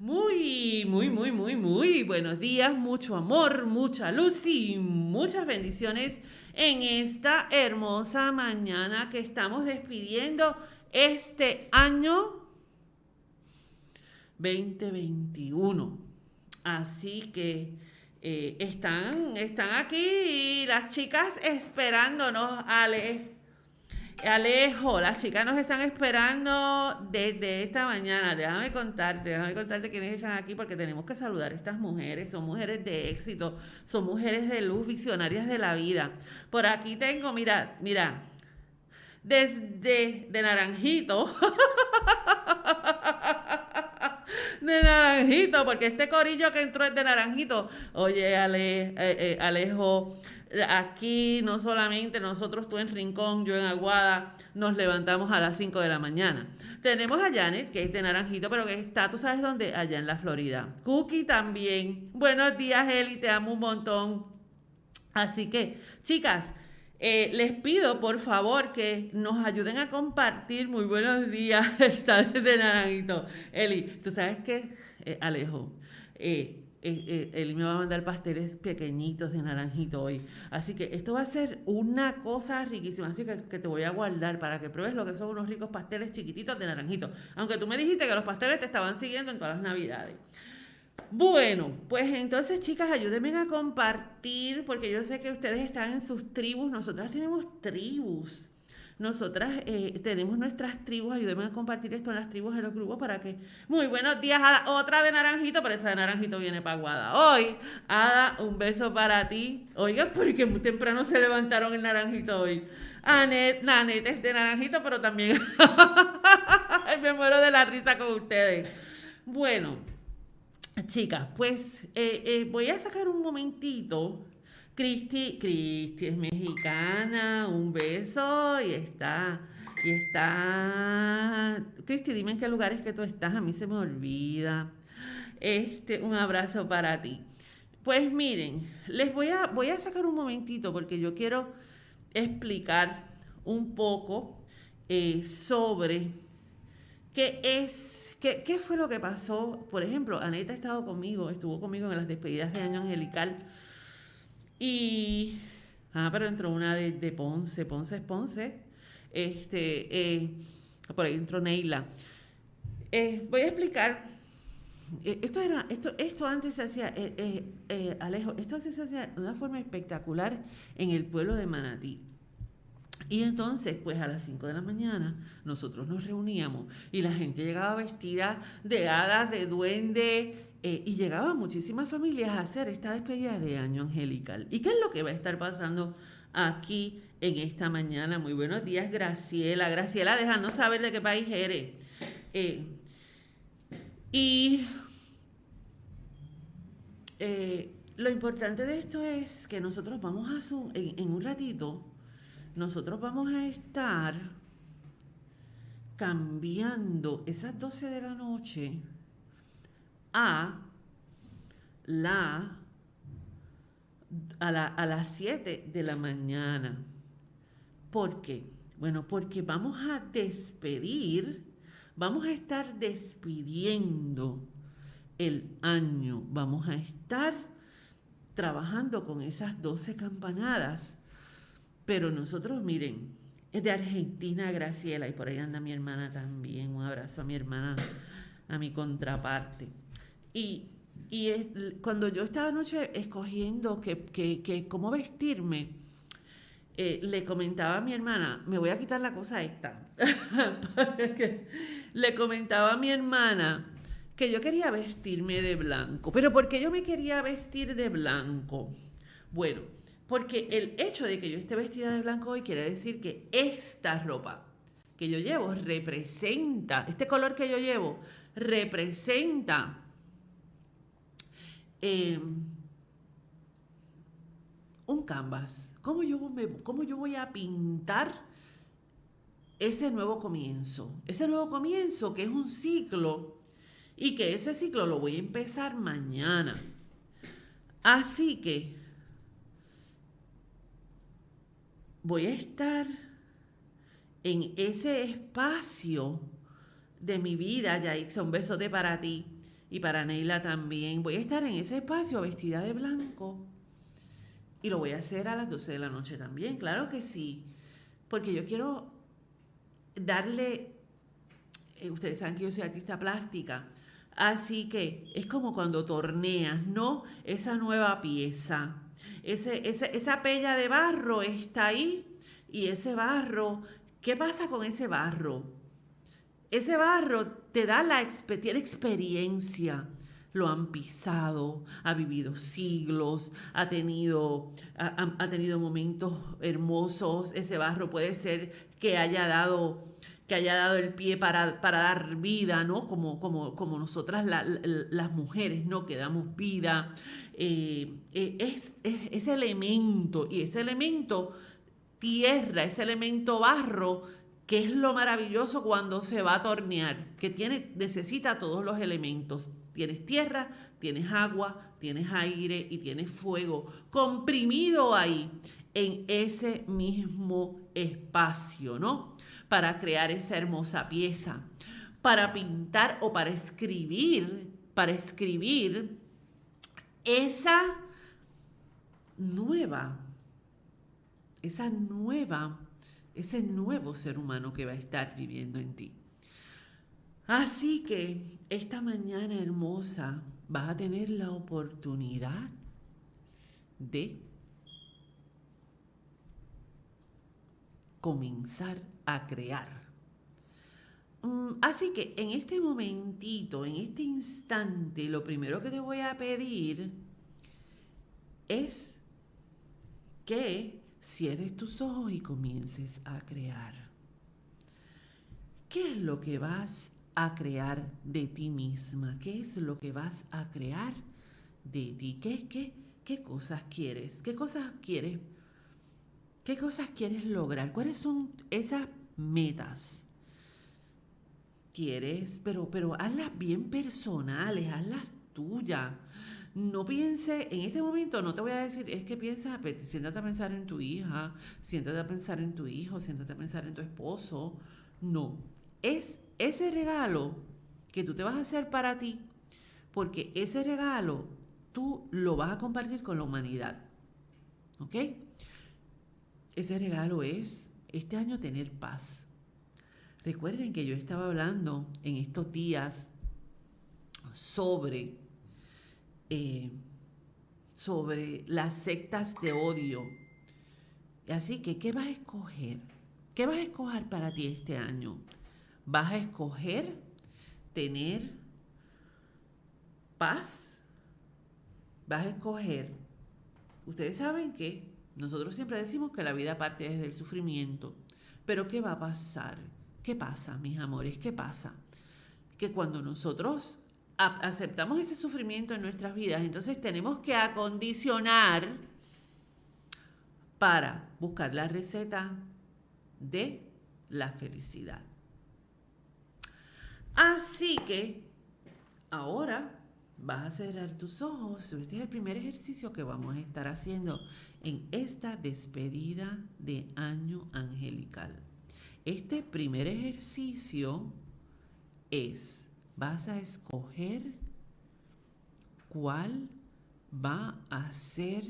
[0.00, 6.20] Muy, muy, muy, muy, muy buenos días, mucho amor, mucha luz y muchas bendiciones
[6.52, 10.56] en esta hermosa mañana que estamos despidiendo
[10.90, 12.44] este año
[14.38, 15.96] 2021.
[16.64, 17.74] Así que
[18.20, 23.33] eh, están, están aquí las chicas esperándonos, Ale
[24.26, 28.34] Alejo, las chicas nos están esperando desde esta mañana.
[28.34, 32.30] Déjame contarte, déjame contarte quiénes están aquí porque tenemos que saludar a estas mujeres.
[32.30, 36.12] Son mujeres de éxito, son mujeres de luz, visionarias de la vida.
[36.50, 38.22] Por aquí tengo, mira, mira,
[39.22, 41.26] desde de Naranjito.
[44.62, 47.68] de Naranjito, porque este corillo que entró es de Naranjito.
[47.92, 50.16] Oye, eh, eh, Alejo
[50.68, 55.80] aquí no solamente nosotros, tú en Rincón, yo en Aguada, nos levantamos a las 5
[55.80, 56.48] de la mañana.
[56.82, 59.74] Tenemos a Janet, que es de Naranjito, pero que está, ¿tú sabes dónde?
[59.74, 60.74] Allá en la Florida.
[60.84, 62.10] Cookie también.
[62.12, 64.26] Buenos días, Eli, te amo un montón.
[65.12, 66.52] Así que, chicas,
[66.98, 70.68] eh, les pido por favor que nos ayuden a compartir.
[70.68, 73.26] Muy buenos días, está desde Naranjito.
[73.52, 74.74] Eli, ¿tú sabes qué?
[75.04, 75.72] Eh, Alejo,
[76.16, 80.20] eh, eh, él me va a mandar pasteles pequeñitos de naranjito hoy.
[80.50, 83.08] Así que esto va a ser una cosa riquísima.
[83.08, 85.70] Así que, que, te voy a guardar para que pruebes lo que son unos ricos
[85.70, 87.10] pasteles chiquititos de naranjito.
[87.36, 90.16] Aunque tú me dijiste que los pasteles te estaban siguiendo en todas las navidades.
[91.10, 96.32] Bueno, pues entonces chicas, ayúdenme a compartir, porque yo sé que ustedes están en sus
[96.32, 98.48] tribus, nosotras tenemos tribus.
[99.04, 102.98] Nosotras eh, tenemos nuestras tribus, ayúdenme a compartir esto en las tribus, en los grupos,
[102.98, 103.36] para que...
[103.68, 104.64] Muy buenos días, Ada.
[104.70, 107.12] Otra de Naranjito, pero esa de Naranjito viene paguada.
[107.12, 107.54] Hoy,
[107.86, 109.68] Ada, un beso para ti.
[109.74, 112.64] Oiga, porque muy temprano se levantaron el Naranjito hoy.
[113.02, 115.38] Anet, Nanet es de Naranjito, pero también
[117.02, 118.74] me muero de la risa con ustedes.
[119.26, 119.76] Bueno,
[120.86, 124.24] chicas, pues eh, eh, voy a sacar un momentito
[124.74, 129.40] Cristi, Cristi es mexicana, un beso y está,
[129.84, 131.62] y está.
[131.84, 134.72] Cristi, dime en qué lugares que tú estás, a mí se me olvida.
[135.38, 137.20] Este, un abrazo para ti.
[137.84, 141.52] Pues miren, les voy a, voy a sacar un momentito porque yo quiero
[142.12, 143.04] explicar
[143.44, 144.40] un poco
[144.88, 146.10] eh, sobre
[147.12, 149.68] qué es, qué, qué fue lo que pasó.
[149.70, 153.38] Por ejemplo, Aneta ha estado conmigo, estuvo conmigo en las despedidas de año angelical
[154.58, 155.38] y,
[155.92, 158.54] ah, pero entró una de, Ponce, Ponce es Ponce.
[159.12, 160.30] Este, eh,
[160.94, 161.86] por ahí entró Neila.
[162.90, 164.04] Eh, voy a explicar.
[165.04, 166.94] Eh, esto era, esto, esto antes se hacía,
[168.00, 170.36] Alejo, esto se hacía de una forma espectacular
[170.76, 172.00] en el pueblo de Manatí.
[173.08, 177.44] Y entonces, pues a las 5 de la mañana, nosotros nos reuníamos y la gente
[177.44, 183.38] llegaba vestida de hadas, de duende, eh, y llegaban muchísimas familias a hacer esta despedida
[183.38, 184.48] de año angelical.
[184.50, 185.94] ¿Y qué es lo que va a estar pasando
[186.32, 188.18] aquí en esta mañana?
[188.18, 189.68] Muy buenos días, Graciela.
[189.68, 191.74] Graciela, déjanos saber de qué país eres.
[192.32, 192.64] Eh,
[194.10, 194.66] y
[197.18, 201.84] eh, lo importante de esto es que nosotros vamos a, en, en un ratito,
[202.56, 204.14] nosotros vamos a estar
[205.96, 208.80] cambiando esas 12 de la noche
[210.14, 210.62] a
[211.84, 212.60] la
[214.40, 216.78] a, a las 7 de la mañana.
[217.90, 218.50] ¿Por qué?
[218.78, 221.44] Bueno, porque vamos a despedir,
[221.96, 224.46] vamos a estar despidiendo
[225.18, 227.34] el año, vamos a estar
[228.34, 230.98] trabajando con esas 12 campanadas.
[231.86, 233.16] Pero nosotros, miren,
[233.52, 236.74] es de Argentina, Graciela, y por ahí anda mi hermana también.
[236.74, 237.76] Un abrazo a mi hermana,
[238.48, 239.83] a mi contraparte.
[240.34, 240.66] Y,
[241.80, 245.68] cuando yo estaba anoche escogiendo que, cómo vestirme,
[246.76, 249.88] eh, le comentaba a mi hermana, me voy a quitar la cosa esta,
[251.92, 253.70] le comentaba a mi hermana
[254.16, 256.10] que yo quería vestirme de blanco.
[256.10, 258.70] Pero ¿por qué yo me quería vestir de blanco?
[259.30, 259.60] Bueno,
[260.08, 264.02] porque el hecho de que yo esté vestida de blanco hoy quiere decir que esta
[264.02, 264.44] ropa
[264.96, 268.00] que yo llevo representa, este color que yo llevo
[268.34, 269.83] representa
[271.80, 272.20] eh,
[274.86, 275.68] un canvas.
[275.82, 276.18] ¿Cómo yo,
[276.62, 278.22] ¿Cómo yo voy a pintar
[279.58, 280.94] ese nuevo comienzo?
[281.06, 283.38] Ese nuevo comienzo que es un ciclo
[283.96, 286.58] y que ese ciclo lo voy a empezar mañana.
[287.82, 288.76] Así que
[292.02, 292.86] voy a estar
[294.22, 296.20] en ese espacio
[296.98, 299.33] de mi vida, Yaixa, un besote para ti
[299.74, 301.02] y para Neila también.
[301.02, 303.44] Voy a estar en ese espacio vestida de blanco
[304.62, 307.44] y lo voy a hacer a las 12 de la noche también, claro que sí,
[308.06, 308.92] porque yo quiero
[309.96, 310.76] darle,
[311.80, 313.66] eh, ustedes saben que yo soy artista plástica,
[314.14, 317.02] así que es como cuando torneas, ¿no?
[317.24, 318.76] Esa nueva pieza,
[319.24, 322.16] ese, esa pella de barro está ahí
[322.48, 323.62] y ese barro,
[324.00, 325.42] ¿qué pasa con ese barro?
[326.52, 328.04] Ese barro te da la
[328.42, 329.88] tiene experiencia,
[330.32, 337.32] lo han pisado, ha vivido siglos, ha tenido, ha, tenido momentos hermosos.
[337.32, 339.86] Ese barro puede ser que haya dado,
[340.26, 342.88] que haya dado el pie para, para dar vida, ¿no?
[342.88, 345.86] Como, como, como nosotras las mujeres, ¿no?
[345.86, 346.92] Que damos vida.
[347.34, 351.34] Eh, eh, es, es ese elemento, y ese elemento
[352.00, 354.02] tierra, ese elemento barro,
[354.46, 359.50] que es lo maravilloso cuando se va a tornear, que tiene, necesita todos los elementos.
[359.72, 365.30] Tienes tierra, tienes agua, tienes aire y tienes fuego comprimido ahí
[365.72, 369.16] en ese mismo espacio, ¿no?
[369.48, 371.42] Para crear esa hermosa pieza,
[372.02, 375.98] para pintar o para escribir, para escribir
[377.04, 377.76] esa
[379.16, 379.98] nueva,
[381.42, 382.58] esa nueva
[383.14, 385.92] ese nuevo ser humano que va a estar viviendo en ti.
[387.26, 392.50] Así que esta mañana hermosa vas a tener la oportunidad
[393.78, 394.20] de
[398.00, 399.82] comenzar a crear.
[401.22, 406.18] Mm, así que en este momentito, en este instante, lo primero que te voy a
[406.18, 406.92] pedir
[408.48, 408.98] es
[410.26, 413.74] que cierres tus ojos y comiences a crear.
[415.68, 419.18] ¿Qué es lo que vas a crear de ti misma?
[419.20, 420.94] ¿Qué es lo que vas a crear
[421.64, 422.18] de ti?
[422.20, 422.72] ¿Qué, qué,
[423.04, 424.22] qué cosas quieres?
[424.22, 425.20] ¿Qué cosas quieres?
[426.42, 427.72] ¿Qué cosas quieres lograr?
[427.72, 430.04] ¿Cuáles son esas metas?
[431.72, 432.40] ¿Quieres?
[432.42, 435.92] Pero, pero hazlas bien personales, hazlas tuyas
[436.54, 440.22] no piense, en este momento no te voy a decir, es que piensa, siéntate a
[440.22, 443.80] pensar en tu hija, siéntate a pensar en tu hijo, siéntate a pensar en tu
[443.80, 444.56] esposo.
[445.00, 445.36] No,
[445.82, 447.34] es ese regalo
[447.90, 449.18] que tú te vas a hacer para ti,
[449.92, 451.26] porque ese regalo
[451.72, 453.84] tú lo vas a compartir con la humanidad.
[454.78, 454.94] ¿Ok?
[456.54, 459.26] Ese regalo es este año tener paz.
[460.24, 463.08] Recuerden que yo estaba hablando en estos días
[464.34, 465.23] sobre
[466.30, 466.70] eh,
[467.74, 470.02] sobre las sectas de odio.
[471.28, 472.80] Así que, ¿qué vas a escoger?
[473.34, 475.18] ¿Qué vas a escoger para ti este año?
[475.86, 477.02] ¿Vas a escoger
[477.72, 478.30] tener
[480.18, 480.78] paz?
[482.06, 482.90] ¿Vas a escoger?
[483.86, 487.94] Ustedes saben que nosotros siempre decimos que la vida parte desde el sufrimiento.
[488.46, 489.58] Pero ¿qué va a pasar?
[490.02, 491.18] ¿Qué pasa, mis amores?
[491.18, 491.74] ¿Qué pasa?
[492.58, 493.80] Que cuando nosotros
[494.16, 498.76] aceptamos ese sufrimiento en nuestras vidas, entonces tenemos que acondicionar
[500.58, 502.36] para buscar la receta
[503.18, 503.70] de
[504.08, 505.02] la felicidad.
[507.14, 508.24] Así que
[509.10, 509.80] ahora
[510.18, 511.72] vas a cerrar tus ojos.
[511.72, 514.20] Este es el primer ejercicio que vamos a estar haciendo
[514.62, 518.34] en esta despedida de año angelical.
[519.04, 521.12] Este primer ejercicio
[522.10, 522.63] es
[522.96, 524.32] vas a escoger
[525.88, 526.48] cuál
[527.12, 528.44] va a ser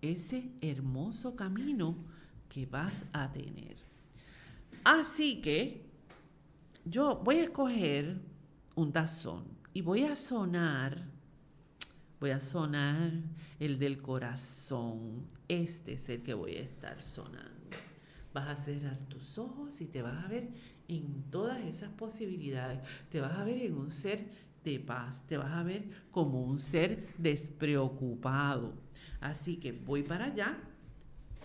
[0.00, 1.96] ese hermoso camino
[2.48, 3.76] que vas a tener.
[4.84, 5.84] Así que
[6.84, 8.20] yo voy a escoger
[8.76, 11.04] un tazón y voy a sonar,
[12.20, 13.12] voy a sonar
[13.58, 15.26] el del corazón.
[15.48, 17.76] Este es el que voy a estar sonando.
[18.32, 20.48] Vas a cerrar tus ojos y te vas a ver
[20.88, 22.80] en todas esas posibilidades.
[23.10, 24.24] Te vas a ver en un ser
[24.64, 28.72] de paz, te vas a ver como un ser despreocupado.
[29.20, 30.58] Así que voy para allá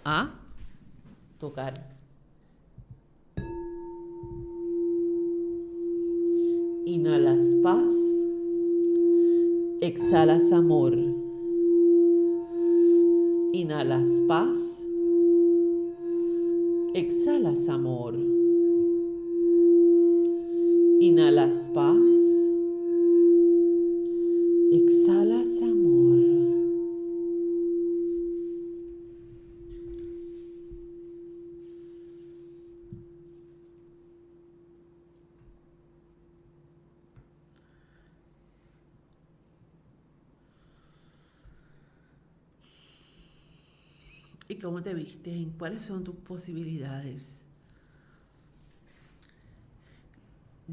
[0.04, 0.40] a
[1.40, 1.94] tocar.
[6.86, 7.94] Inhalas paz,
[9.82, 10.94] exhalas amor.
[13.54, 14.60] Inhalas paz,
[16.94, 18.33] exhalas amor.
[21.06, 21.98] Inhalas paz.
[24.72, 26.18] Exhalas amor.
[44.48, 45.50] ¿Y cómo te viste?
[45.60, 47.43] ¿Cuáles son tus posibilidades?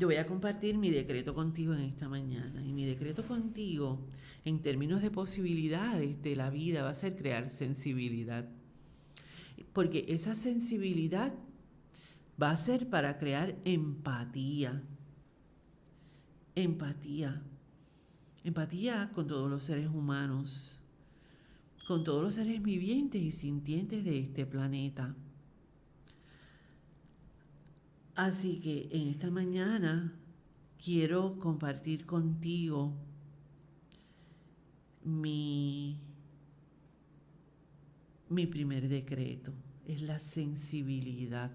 [0.00, 2.64] Yo voy a compartir mi decreto contigo en esta mañana.
[2.64, 4.00] Y mi decreto contigo,
[4.47, 8.49] en términos de posibilidades de la vida, va a ser crear sensibilidad.
[9.75, 11.35] Porque esa sensibilidad
[12.42, 14.83] va a ser para crear empatía.
[16.54, 17.42] Empatía.
[18.42, 20.80] Empatía con todos los seres humanos,
[21.87, 25.14] con todos los seres vivientes y sintientes de este planeta.
[28.21, 30.12] Así que en esta mañana
[30.77, 32.93] quiero compartir contigo
[35.03, 35.99] mi,
[38.29, 39.55] mi primer decreto.
[39.87, 41.50] Es la sensibilidad,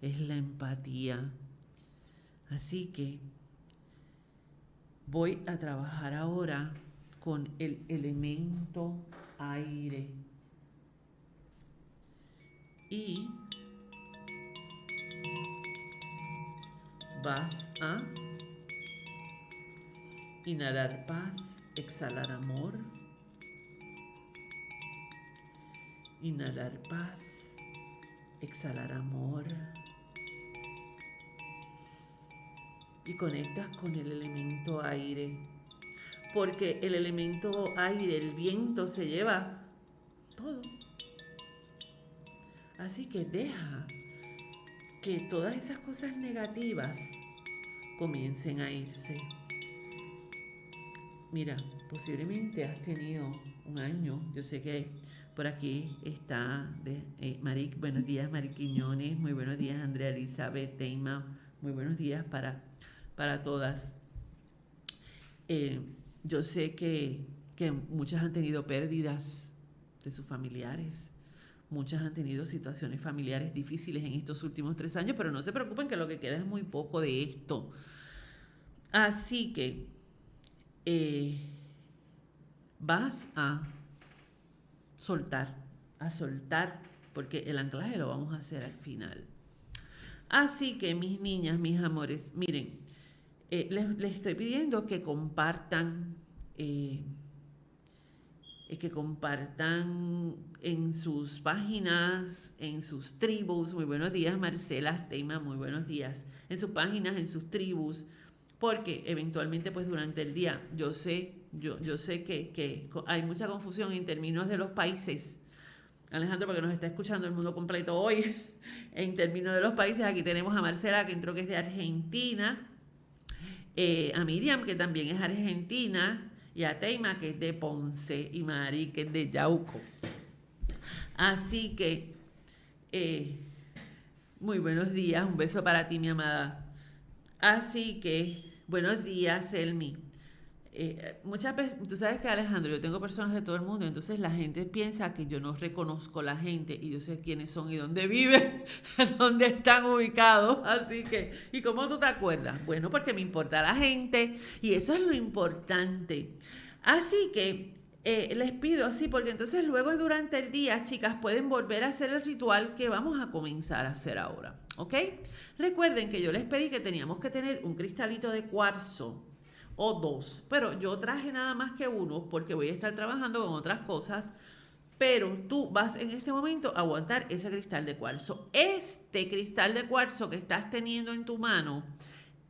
[0.00, 1.32] es la empatía.
[2.48, 3.18] Así que
[5.08, 6.72] voy a trabajar ahora
[7.18, 8.94] con el elemento
[9.40, 10.08] aire.
[12.88, 13.26] Y
[17.22, 18.02] vas a
[20.44, 21.32] inhalar paz,
[21.76, 22.78] exhalar amor.
[26.20, 27.22] Inhalar paz,
[28.40, 29.44] exhalar amor.
[33.04, 35.38] Y conectas con el elemento aire.
[36.34, 39.62] Porque el elemento aire, el viento, se lleva
[40.36, 40.60] todo.
[42.78, 43.86] Así que deja
[45.02, 46.96] que todas esas cosas negativas
[47.98, 49.16] comiencen a irse.
[51.32, 51.56] Mira,
[51.90, 53.32] posiblemente has tenido
[53.66, 54.92] un año, yo sé que
[55.34, 60.76] por aquí está de, eh, Maric, buenos días Maric Quiñones, muy buenos días Andrea Elizabeth
[60.76, 62.62] Teima, muy buenos días para,
[63.16, 63.96] para todas.
[65.48, 65.80] Eh,
[66.22, 69.52] yo sé que, que muchas han tenido pérdidas
[70.04, 71.11] de sus familiares,
[71.72, 75.88] Muchas han tenido situaciones familiares difíciles en estos últimos tres años, pero no se preocupen
[75.88, 77.70] que lo que queda es muy poco de esto.
[78.92, 79.86] Así que
[80.84, 81.40] eh,
[82.78, 83.62] vas a
[85.00, 85.56] soltar,
[85.98, 86.82] a soltar,
[87.14, 89.24] porque el anclaje lo vamos a hacer al final.
[90.28, 92.80] Así que mis niñas, mis amores, miren,
[93.50, 96.16] eh, les, estoy pidiendo que compartan.
[96.58, 97.00] Eh,
[98.78, 103.74] que compartan en sus páginas, en sus tribus.
[103.74, 106.24] Muy buenos días, Marcela Teima, muy buenos días.
[106.48, 108.04] En sus páginas, en sus tribus,
[108.58, 113.46] porque eventualmente, pues durante el día, yo sé, yo, yo sé que, que hay mucha
[113.46, 115.38] confusión en términos de los países.
[116.10, 118.36] Alejandro, porque nos está escuchando el mundo completo hoy.
[118.94, 122.68] En términos de los países, aquí tenemos a Marcela, que entró que es de Argentina,
[123.74, 128.42] eh, a Miriam, que también es argentina, y a Teima, que es de Ponce, y
[128.42, 129.80] Mari, que es de Yauco.
[131.16, 132.14] Así que,
[132.90, 133.38] eh,
[134.40, 136.66] muy buenos días, un beso para ti, mi amada.
[137.38, 139.96] Así que, buenos días, Elmi.
[140.74, 144.18] Eh, muchas veces, tú sabes que Alejandro, yo tengo personas de todo el mundo, entonces
[144.18, 147.76] la gente piensa que yo no reconozco la gente y yo sé quiénes son y
[147.76, 148.64] dónde viven,
[149.18, 150.60] dónde están ubicados.
[150.64, 152.64] Así que, ¿y cómo tú te acuerdas?
[152.64, 156.30] Bueno, porque me importa la gente y eso es lo importante.
[156.82, 157.74] Así que
[158.04, 162.10] eh, les pido así, porque entonces luego durante el día, chicas, pueden volver a hacer
[162.10, 164.58] el ritual que vamos a comenzar a hacer ahora.
[164.78, 164.94] ¿Ok?
[165.58, 169.22] Recuerden que yo les pedí que teníamos que tener un cristalito de cuarzo
[169.84, 173.54] o dos, pero yo traje nada más que uno porque voy a estar trabajando con
[173.54, 174.32] otras cosas,
[174.96, 178.48] pero tú vas en este momento a aguantar ese cristal de cuarzo.
[178.52, 181.82] Este cristal de cuarzo que estás teniendo en tu mano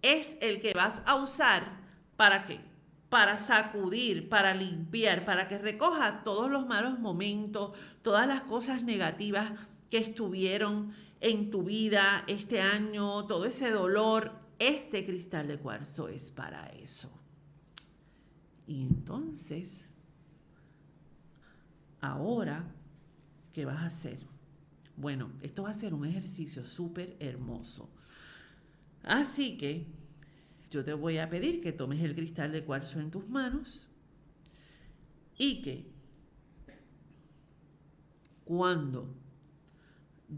[0.03, 1.81] es el que vas a usar
[2.19, 2.61] para qué?
[3.09, 7.73] Para sacudir, para limpiar, para que recoja todos los malos momentos,
[8.03, 9.53] todas las cosas negativas
[9.89, 16.31] que estuvieron en tu vida este año, todo ese dolor, este cristal de cuarzo es
[16.31, 17.22] para eso.
[18.67, 19.89] Y entonces,
[22.01, 22.65] ahora,
[23.53, 24.19] ¿qué vas a hacer?
[24.97, 27.89] Bueno, esto va a ser un ejercicio súper hermoso.
[29.03, 29.87] Así que
[30.71, 33.89] yo te voy a pedir que tomes el cristal de cuarzo en tus manos
[35.37, 35.91] y que
[38.45, 39.15] cuando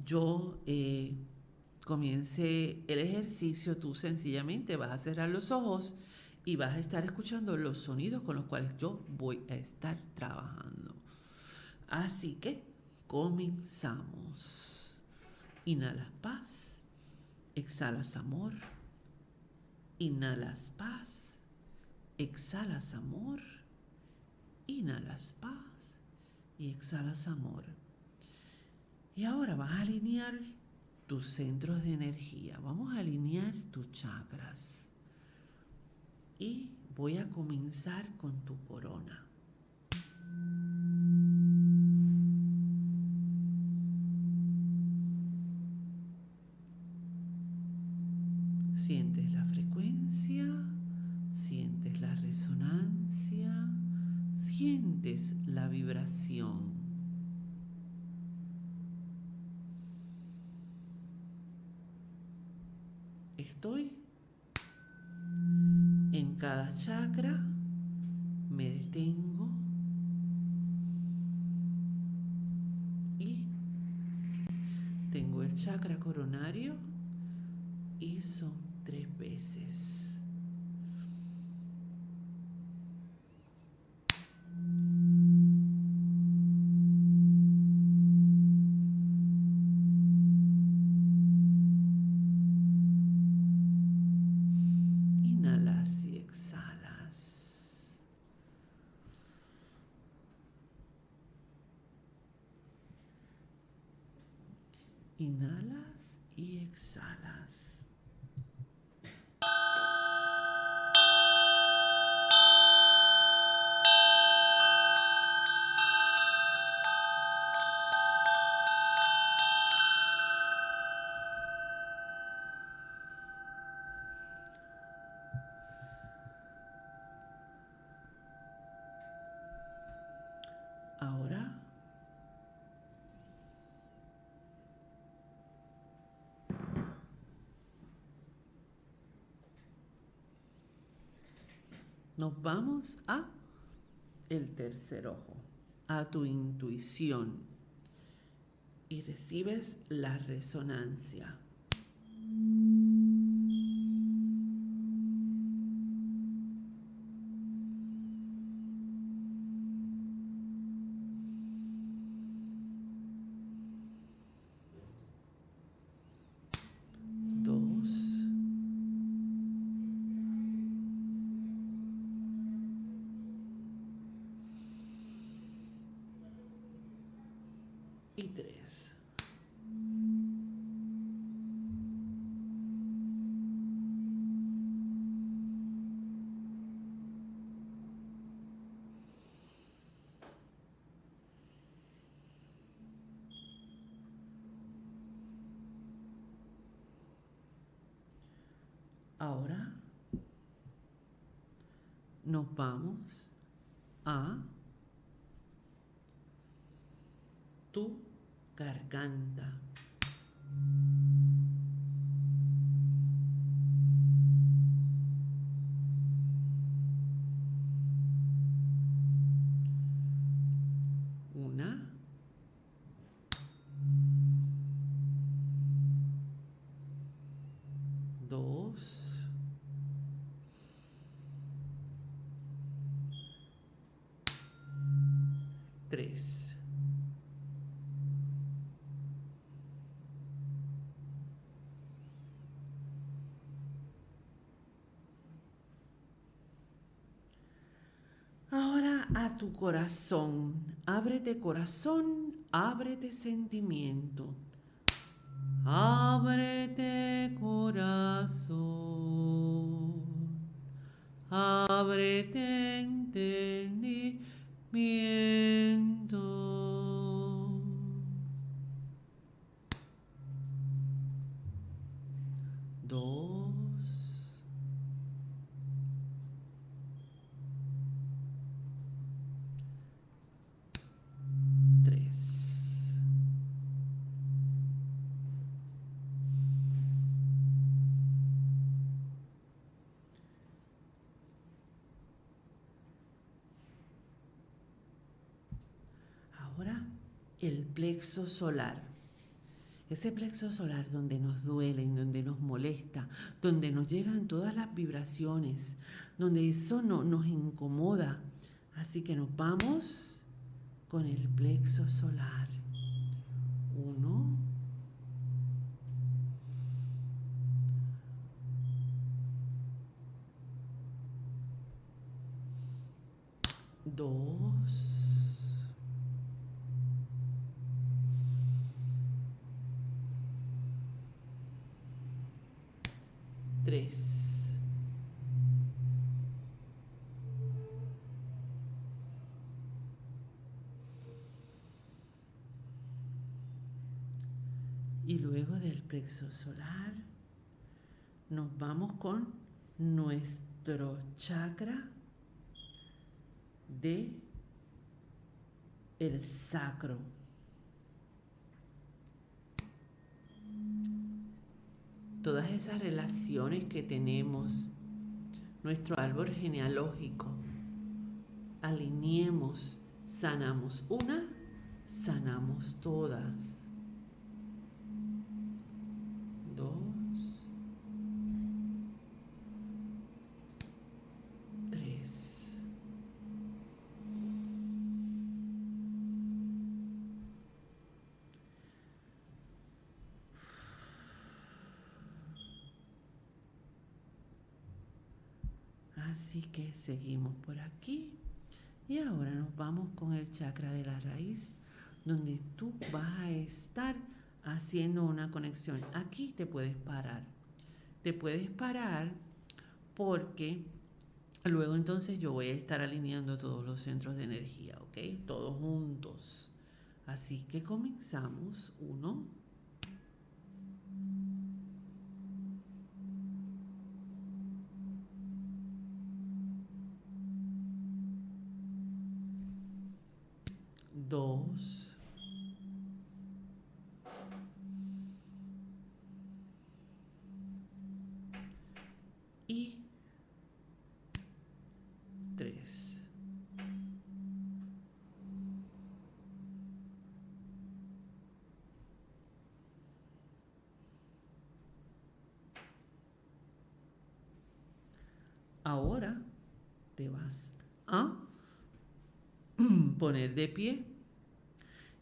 [0.04, 1.14] yo eh,
[1.84, 5.94] comience el ejercicio, tú sencillamente vas a cerrar los ojos
[6.44, 10.94] y vas a estar escuchando los sonidos con los cuales yo voy a estar trabajando.
[11.88, 12.62] Así que
[13.06, 14.94] comenzamos.
[15.64, 16.74] Inhalas paz,
[17.54, 18.52] exhalas amor,
[19.98, 21.38] inhalas paz,
[22.18, 23.40] exhalas amor,
[24.66, 26.00] inhalas paz
[26.58, 27.64] y exhalas amor.
[29.16, 30.38] Y ahora vas a alinear
[31.06, 32.58] tus centros de energía.
[32.58, 34.83] Vamos a alinear tus chakras.
[36.44, 39.26] Y voy a comenzar con tu corona.
[48.76, 50.44] Sientes la frecuencia,
[51.32, 53.50] sientes la resonancia,
[54.36, 56.74] sientes la vibración.
[63.38, 64.03] Estoy
[66.16, 67.44] en cada chakra,
[68.48, 69.50] me detengo
[73.18, 73.44] y
[75.10, 76.76] tengo el chakra coronario
[77.98, 78.52] y son
[78.84, 79.90] tres veces.
[95.22, 97.68] Inhalas y exhalas.
[105.24, 107.73] Inhalas y exhalas.
[142.24, 143.26] Nos vamos a
[144.30, 145.36] el tercer ojo,
[145.88, 147.36] a tu intuición
[148.88, 151.38] y recibes la resonancia.
[167.42, 167.84] Dos.
[178.16, 178.64] Y tres.
[199.18, 199.74] Ahora
[202.24, 203.30] nos vamos
[204.04, 204.38] a
[207.72, 208.03] tu
[208.56, 209.52] garganta.
[221.34, 221.90] Una.
[228.28, 229.10] Dos.
[235.90, 236.34] Tres.
[249.12, 250.54] A tu corazón.
[250.86, 254.34] Ábrete corazón, ábrete sentimiento.
[255.66, 258.64] Ábrete corazón.
[261.30, 264.24] Ábrete entendimiento.
[272.86, 273.54] Dos.
[281.84, 282.12] Tres.
[296.56, 296.86] Ahora
[297.40, 298.82] el plexo solar.
[299.90, 303.08] Ese plexo solar donde nos duele, donde nos molesta,
[303.42, 305.76] donde nos llegan todas las vibraciones,
[306.16, 308.20] donde eso no, nos incomoda.
[308.76, 310.20] Así que nos vamos
[310.88, 312.48] con el plexo solar.
[313.76, 314.38] Uno.
[323.84, 324.44] Dos.
[345.06, 345.82] Y luego del
[346.14, 346.94] solar
[348.30, 349.26] nos vamos con
[349.78, 351.90] nuestro chakra
[353.80, 354.10] de
[355.98, 356.98] el sacro.
[362.22, 364.70] Todas esas relaciones que tenemos,
[365.62, 367.26] nuestro árbol genealógico,
[368.62, 371.26] alineemos, sanamos una,
[371.86, 373.63] sanamos todas.
[396.14, 398.12] Así que seguimos por aquí.
[398.88, 401.50] Y ahora nos vamos con el chakra de la raíz,
[402.04, 403.96] donde tú vas a estar
[404.44, 405.80] haciendo una conexión.
[405.92, 407.24] Aquí te puedes parar.
[408.02, 409.10] Te puedes parar
[409.94, 410.64] porque
[411.42, 415.26] luego entonces yo voy a estar alineando todos los centros de energía, ¿ok?
[415.26, 416.52] Todos juntos.
[417.06, 418.72] Así que comenzamos.
[418.78, 419.24] Uno,
[431.08, 431.96] dos,
[439.46, 439.78] y
[442.36, 442.74] tres.
[455.64, 456.20] Ahora
[456.94, 457.52] te vas
[457.86, 458.16] a
[459.98, 460.84] poner de pie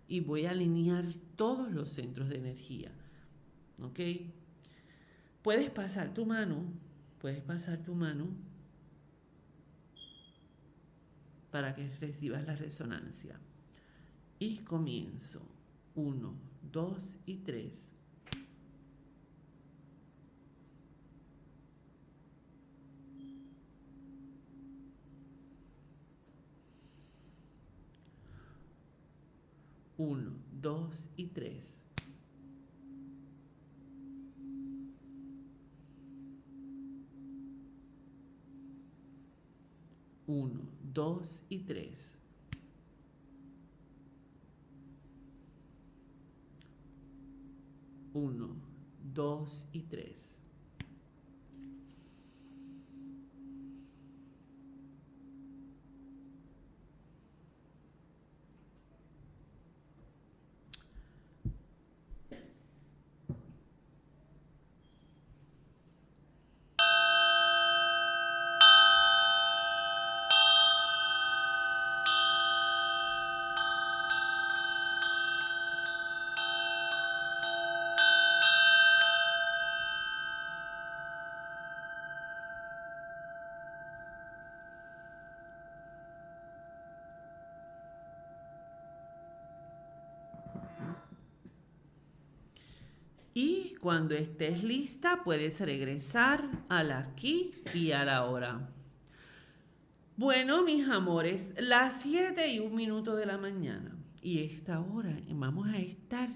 [0.08, 2.90] y voy a alinear todos los centros de energía.
[3.80, 4.00] ¿Ok?
[5.42, 6.64] Puedes pasar tu mano,
[7.18, 8.26] puedes pasar tu mano
[11.52, 13.38] para que recibas la resonancia.
[14.38, 15.46] Y comienzo.
[15.94, 16.34] Uno,
[16.72, 17.91] dos y tres.
[29.98, 31.80] Uno, dos y tres.
[40.26, 40.60] Uno,
[40.94, 42.16] dos y tres.
[48.14, 48.56] Uno,
[49.14, 50.41] dos y tres.
[93.82, 98.70] Cuando estés lista, puedes regresar al aquí y a la hora.
[100.16, 103.96] Bueno, mis amores, las 7 y un minuto de la mañana.
[104.22, 106.28] Y esta hora vamos a estar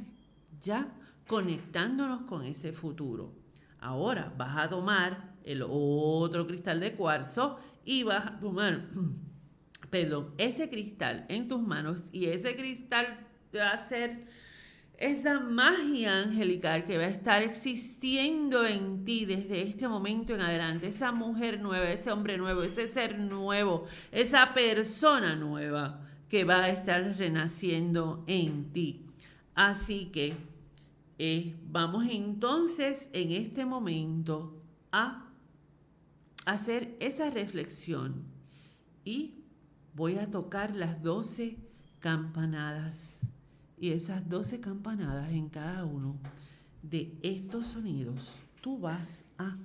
[0.61, 0.93] ya
[1.29, 3.33] conectándonos con ese futuro.
[3.79, 8.89] Ahora vas a tomar el otro cristal de cuarzo y vas a tomar,
[9.91, 13.21] perdón, ese cristal en tus manos y ese cristal
[13.53, 14.27] te va a hacer
[14.99, 20.89] esa magia angelical que va a estar existiendo en ti desde este momento en adelante,
[20.89, 26.71] esa mujer nueva, ese hombre nuevo, ese ser nuevo, esa persona nueva que va a
[26.71, 29.07] estar renaciendo en ti.
[29.55, 30.35] Así que
[31.19, 35.31] eh, vamos entonces en este momento a
[36.47, 38.25] hacer esa reflexión
[39.05, 39.43] y
[39.95, 41.59] voy a tocar las doce
[42.01, 43.16] campanadas
[43.79, 46.17] y esas 12 campanadas en cada uno
[46.83, 49.57] de estos sonidos, tú vas a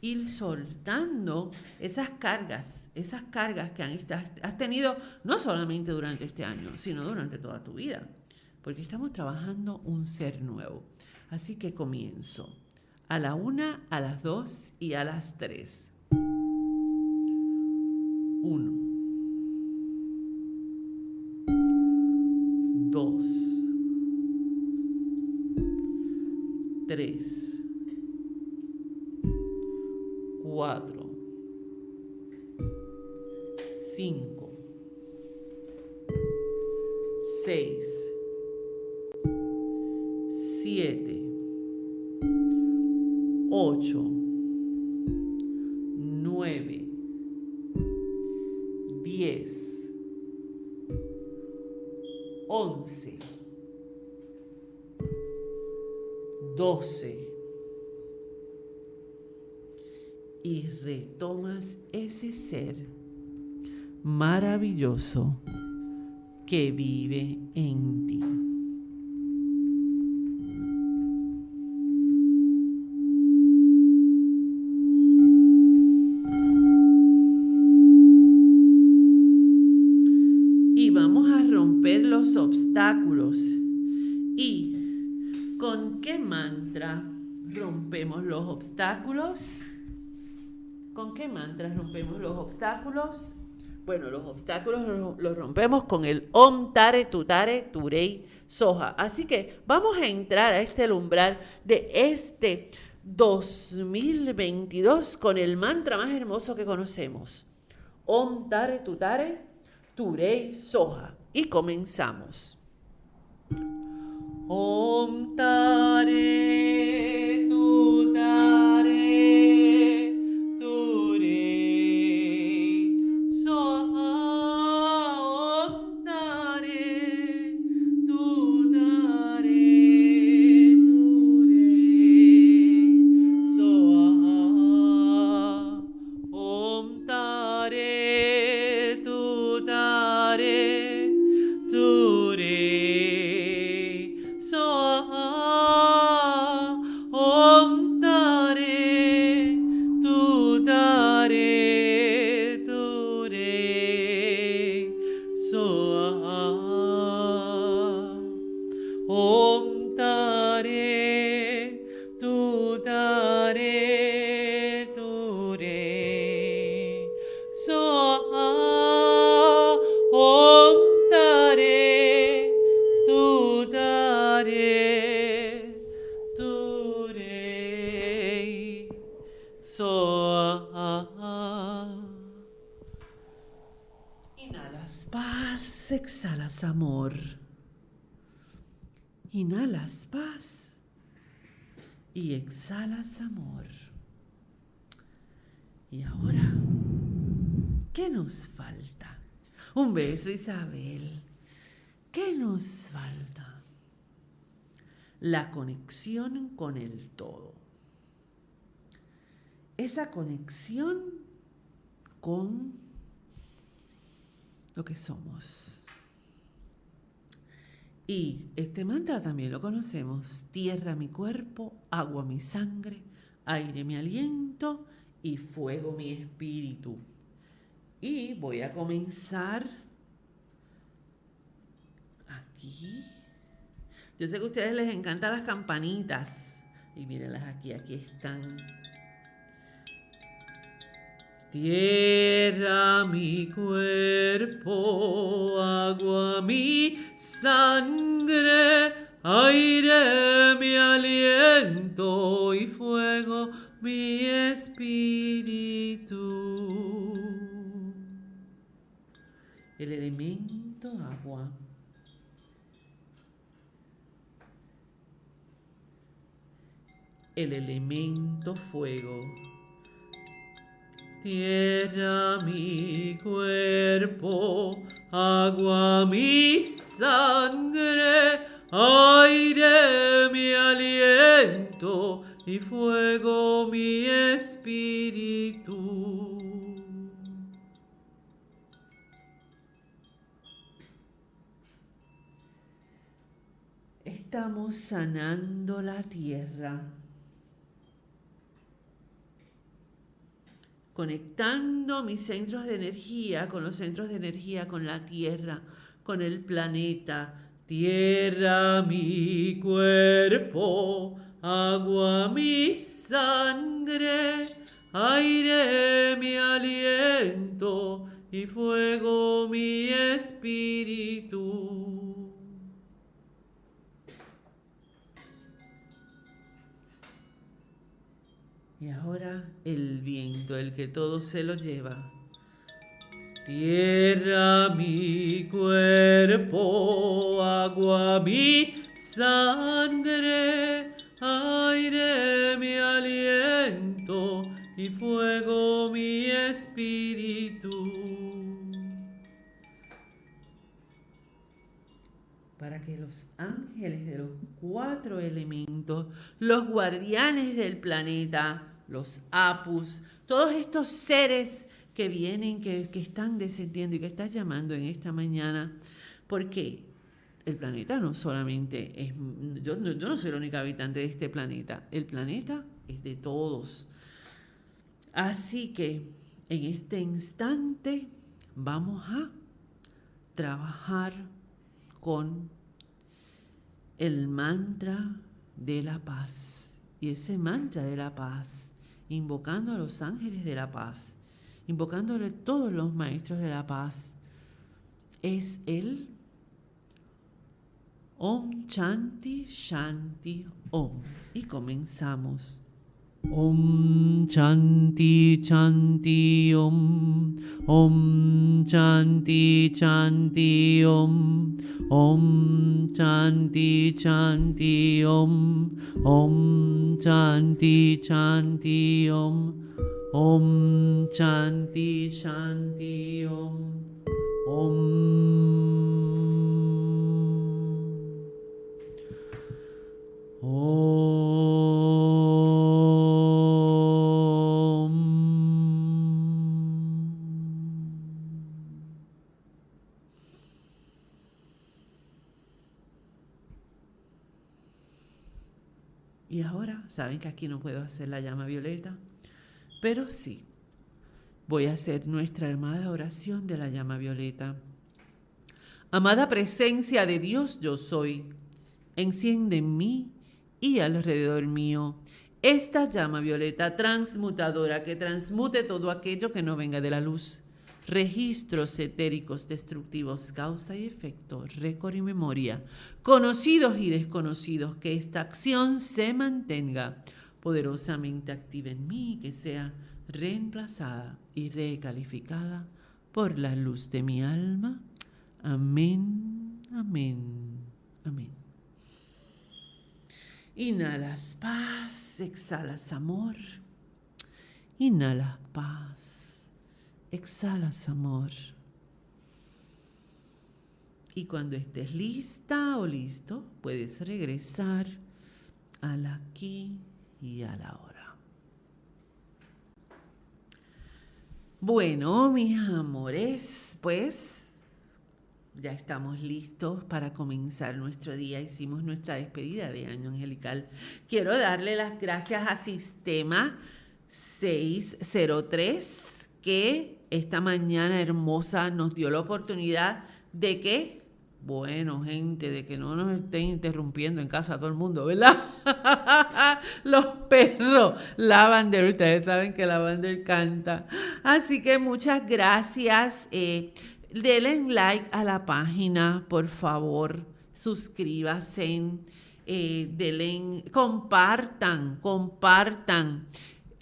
[0.00, 3.82] ir soltando esas cargas, esas cargas que
[4.42, 8.02] has tenido no solamente durante este año, sino durante toda tu vida,
[8.62, 10.82] porque estamos trabajando un ser nuevo.
[11.30, 12.52] Así que comienzo
[13.08, 15.84] a la una, a las dos y a las tres.
[18.42, 18.72] Uno.
[22.90, 23.51] Dos.
[26.88, 27.20] 3,
[30.44, 30.82] 4,
[33.96, 34.48] 5,
[37.44, 38.02] 6,
[40.62, 41.22] 7,
[43.50, 44.21] 8,
[60.42, 62.74] y retomas ese ser
[64.02, 65.36] maravilloso
[66.46, 68.31] que vive en ti.
[88.72, 89.64] Obstáculos?
[90.94, 93.34] ¿Con qué mantra rompemos los obstáculos?
[93.84, 94.80] Bueno, los obstáculos
[95.18, 98.94] los rompemos con el Om Tare Tutare Turei Soja.
[98.96, 102.70] Así que vamos a entrar a este umbral de este
[103.04, 107.46] 2022 con el mantra más hermoso que conocemos.
[108.06, 109.42] Om Tare Tutare
[109.94, 111.14] Turei Soja.
[111.34, 112.58] Y comenzamos.
[114.48, 117.01] Om Tare
[184.36, 187.14] Inhalas paz, exhalas amor.
[189.30, 190.76] Inhalas paz
[192.12, 193.68] y exhalas amor.
[195.92, 196.54] Y ahora,
[197.92, 199.20] ¿qué nos falta?
[199.76, 201.22] Un beso, Isabel.
[202.10, 203.62] ¿Qué nos falta?
[205.20, 207.61] La conexión con el todo.
[209.82, 211.02] Esa conexión
[212.20, 212.74] con
[214.76, 215.84] lo que somos.
[218.06, 220.44] Y este mantra también lo conocemos.
[220.52, 223.02] Tierra mi cuerpo, agua mi sangre,
[223.44, 224.86] aire mi aliento
[225.20, 226.96] y fuego mi espíritu.
[228.00, 229.68] Y voy a comenzar
[232.28, 233.04] aquí.
[234.20, 236.52] Yo sé que a ustedes les encantan las campanitas.
[236.94, 238.58] Y mírenlas aquí, aquí están.
[241.52, 244.72] Tierra mi cuerpo,
[245.60, 253.50] agua mi sangre, aire mi aliento y fuego
[253.82, 254.72] mi espíritu.
[259.78, 261.52] El elemento agua.
[267.36, 269.51] El elemento fuego.
[271.22, 274.76] Tierra mi cuerpo,
[275.12, 278.40] agua mi sangre,
[278.72, 284.72] aire mi aliento y fuego mi espíritu.
[294.04, 297.01] Estamos sanando la tierra.
[301.02, 305.60] Conectando mis centros de energía con los centros de energía, con la Tierra,
[306.04, 307.50] con el planeta.
[307.66, 314.46] Tierra mi cuerpo, agua mi sangre,
[314.92, 321.81] aire mi aliento y fuego mi espíritu.
[328.82, 332.10] Y ahora el viento, el que todo se lo lleva.
[333.46, 344.42] Tierra mi cuerpo, agua mi sangre, aire mi aliento
[344.76, 347.70] y fuego mi espíritu.
[352.58, 356.06] Para que los ángeles de los cuatro elementos,
[356.40, 364.00] los guardianes del planeta, los apus, todos estos seres que vienen, que, están descendiendo y
[364.00, 365.72] que están llamando en esta mañana,
[366.26, 366.84] porque
[367.44, 369.14] el planeta no solamente es,
[369.62, 373.88] yo, yo no soy la única habitante de este planeta, el planeta es de todos.
[375.12, 376.02] Así que
[376.48, 378.08] en este instante
[378.54, 379.30] vamos a
[380.34, 381.12] trabajar
[382.00, 382.50] con
[383.98, 385.14] el mantra
[385.56, 386.74] de la paz.
[387.00, 388.71] Y ese mantra de la paz
[389.16, 391.16] invocando a los ángeles de la paz,
[391.66, 394.14] invocándole a todos los maestros de la paz,
[395.22, 396.08] es el
[398.16, 400.92] Om Chanti Shanti Om.
[401.34, 402.60] Y comenzamos.
[403.24, 406.52] ॐ शन्ति शान्ति
[408.70, 410.82] शान्ति शान्ति
[411.92, 412.20] ॐ
[412.96, 415.38] शान्ति शान्ति ओम्
[416.06, 419.42] ॐ शान्ति शान्ति ओम्
[420.24, 423.56] ॐ शान्ति शान्ति ॐ
[424.50, 425.12] ॐ
[446.92, 448.96] saben que aquí no puedo hacer la llama violeta,
[449.80, 450.44] pero sí,
[451.48, 454.56] voy a hacer nuestra hermana oración de la llama violeta.
[455.90, 458.24] Amada presencia de Dios yo soy,
[458.96, 460.12] enciende en mí
[460.60, 461.96] y alrededor mío
[462.42, 467.41] esta llama violeta transmutadora que transmute todo aquello que no venga de la luz.
[467.86, 472.64] Registros etéricos destructivos, causa y efecto, récord y memoria,
[473.02, 477.02] conocidos y desconocidos, que esta acción se mantenga
[477.40, 479.74] poderosamente activa en mí que sea
[480.08, 482.68] reemplazada y recalificada
[483.10, 484.80] por la luz de mi alma.
[485.42, 487.58] Amén, amén,
[488.04, 488.30] amén.
[490.54, 493.36] Inhalas paz, exhalas amor.
[494.78, 496.11] Inhalas paz,
[497.12, 498.30] exhalas amor.
[501.14, 504.86] Y cuando estés lista o listo, puedes regresar
[505.82, 506.78] al aquí
[507.20, 508.16] y a la hora.
[511.60, 514.52] Bueno, mis amores, pues
[515.60, 518.40] ya estamos listos para comenzar nuestro día.
[518.40, 520.70] Hicimos nuestra despedida de año angelical.
[521.08, 523.58] Quiero darle las gracias a Sistema
[524.08, 526.08] 603
[526.40, 531.02] que esta mañana hermosa nos dio la oportunidad de que
[531.44, 535.36] bueno, gente, de que no nos estén interrumpiendo en casa todo el mundo, ¿verdad?
[536.84, 540.86] Los perros, Lavander, ustedes saben que Lavander canta.
[541.24, 543.26] Así que muchas gracias.
[543.32, 543.74] Eh,
[544.12, 547.26] denle like a la página, por favor.
[547.54, 549.00] Suscríbanse.
[549.44, 553.26] Eh, compartan, compartan.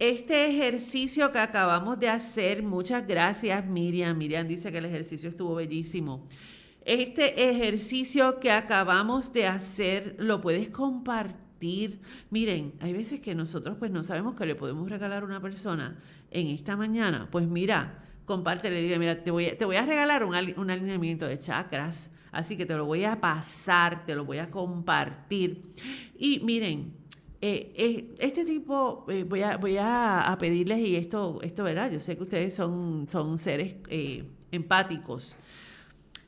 [0.00, 4.16] Este ejercicio que acabamos de hacer, muchas gracias Miriam.
[4.16, 6.26] Miriam dice que el ejercicio estuvo bellísimo.
[6.86, 12.00] Este ejercicio que acabamos de hacer lo puedes compartir.
[12.30, 15.98] Miren, hay veces que nosotros pues no sabemos que le podemos regalar a una persona
[16.30, 17.28] en esta mañana.
[17.30, 21.38] Pues mira, compártele, dile, mira, te voy a, te voy a regalar un, alineamiento de
[21.38, 25.74] chakras, así que te lo voy a pasar, te lo voy a compartir.
[26.18, 26.99] Y miren,
[27.42, 31.90] eh, eh, este tipo, eh, voy, a, voy a, pedirles, y esto, esto, ¿verdad?
[31.90, 33.76] Yo sé que ustedes son, son seres
[34.50, 35.38] empáticos.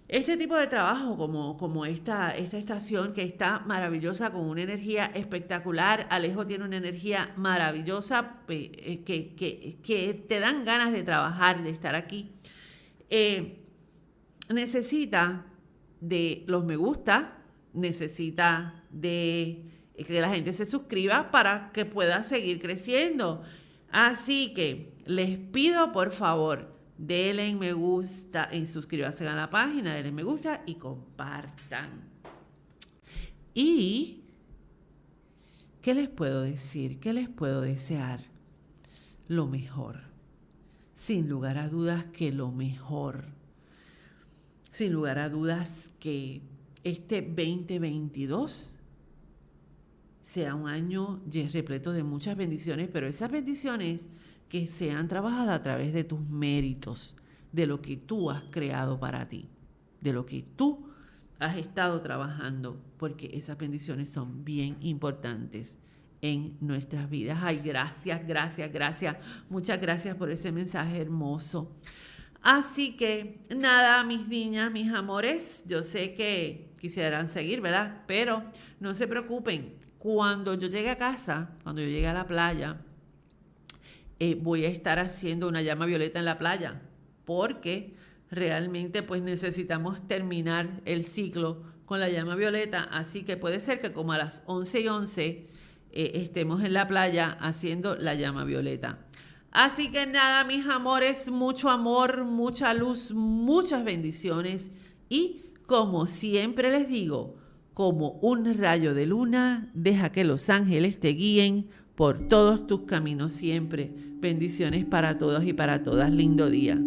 [0.08, 5.06] Este tipo de trabajo, como, como esta, esta estación que está maravillosa, con una energía
[5.06, 11.94] espectacular, Alejo tiene una energía maravillosa eh, que, te dan ganas de trabajar, de estar
[11.94, 12.32] aquí,
[14.48, 15.44] necesita
[16.00, 17.38] de los me gusta,
[17.74, 23.42] necesita de que la gente se suscriba para que pueda seguir creciendo.
[23.90, 29.94] Así que les pido por favor, denle en me gusta y suscríbanse a la página,
[29.94, 32.10] denle me gusta y compartan.
[33.54, 34.24] Y,
[35.82, 36.98] ¿qué les puedo decir?
[37.00, 38.32] ¿Qué les puedo desear?
[39.32, 40.00] lo mejor.
[40.94, 43.24] Sin lugar a dudas que lo mejor.
[44.70, 46.42] Sin lugar a dudas que
[46.84, 48.76] este 2022
[50.22, 51.20] sea un año
[51.52, 54.08] repleto de muchas bendiciones, pero esas bendiciones
[54.48, 57.16] que sean trabajadas a través de tus méritos,
[57.52, 59.48] de lo que tú has creado para ti,
[60.00, 60.88] de lo que tú
[61.38, 65.78] has estado trabajando, porque esas bendiciones son bien importantes
[66.20, 67.40] en nuestras vidas.
[67.42, 69.16] Ay, gracias, gracias, gracias.
[69.50, 71.72] Muchas gracias por ese mensaje hermoso.
[72.42, 78.02] Así que nada, mis niñas, mis amores, yo sé que quisieran seguir, ¿verdad?
[78.06, 78.44] Pero
[78.80, 82.78] no se preocupen, cuando yo llegue a casa, cuando yo llegue a la playa,
[84.18, 86.82] eh, voy a estar haciendo una llama violeta en la playa,
[87.24, 87.94] porque
[88.28, 93.92] realmente pues necesitamos terminar el ciclo con la llama violeta, así que puede ser que
[93.92, 95.24] como a las 11 y 11
[95.92, 99.06] eh, estemos en la playa haciendo la llama violeta.
[99.52, 104.72] Así que nada, mis amores, mucho amor, mucha luz, muchas bendiciones
[105.08, 107.36] y como siempre les digo,
[107.74, 113.32] como un rayo de luna, deja que los ángeles te guíen por todos tus caminos
[113.32, 113.92] siempre.
[114.20, 116.10] Bendiciones para todos y para todas.
[116.10, 116.80] Lindo día.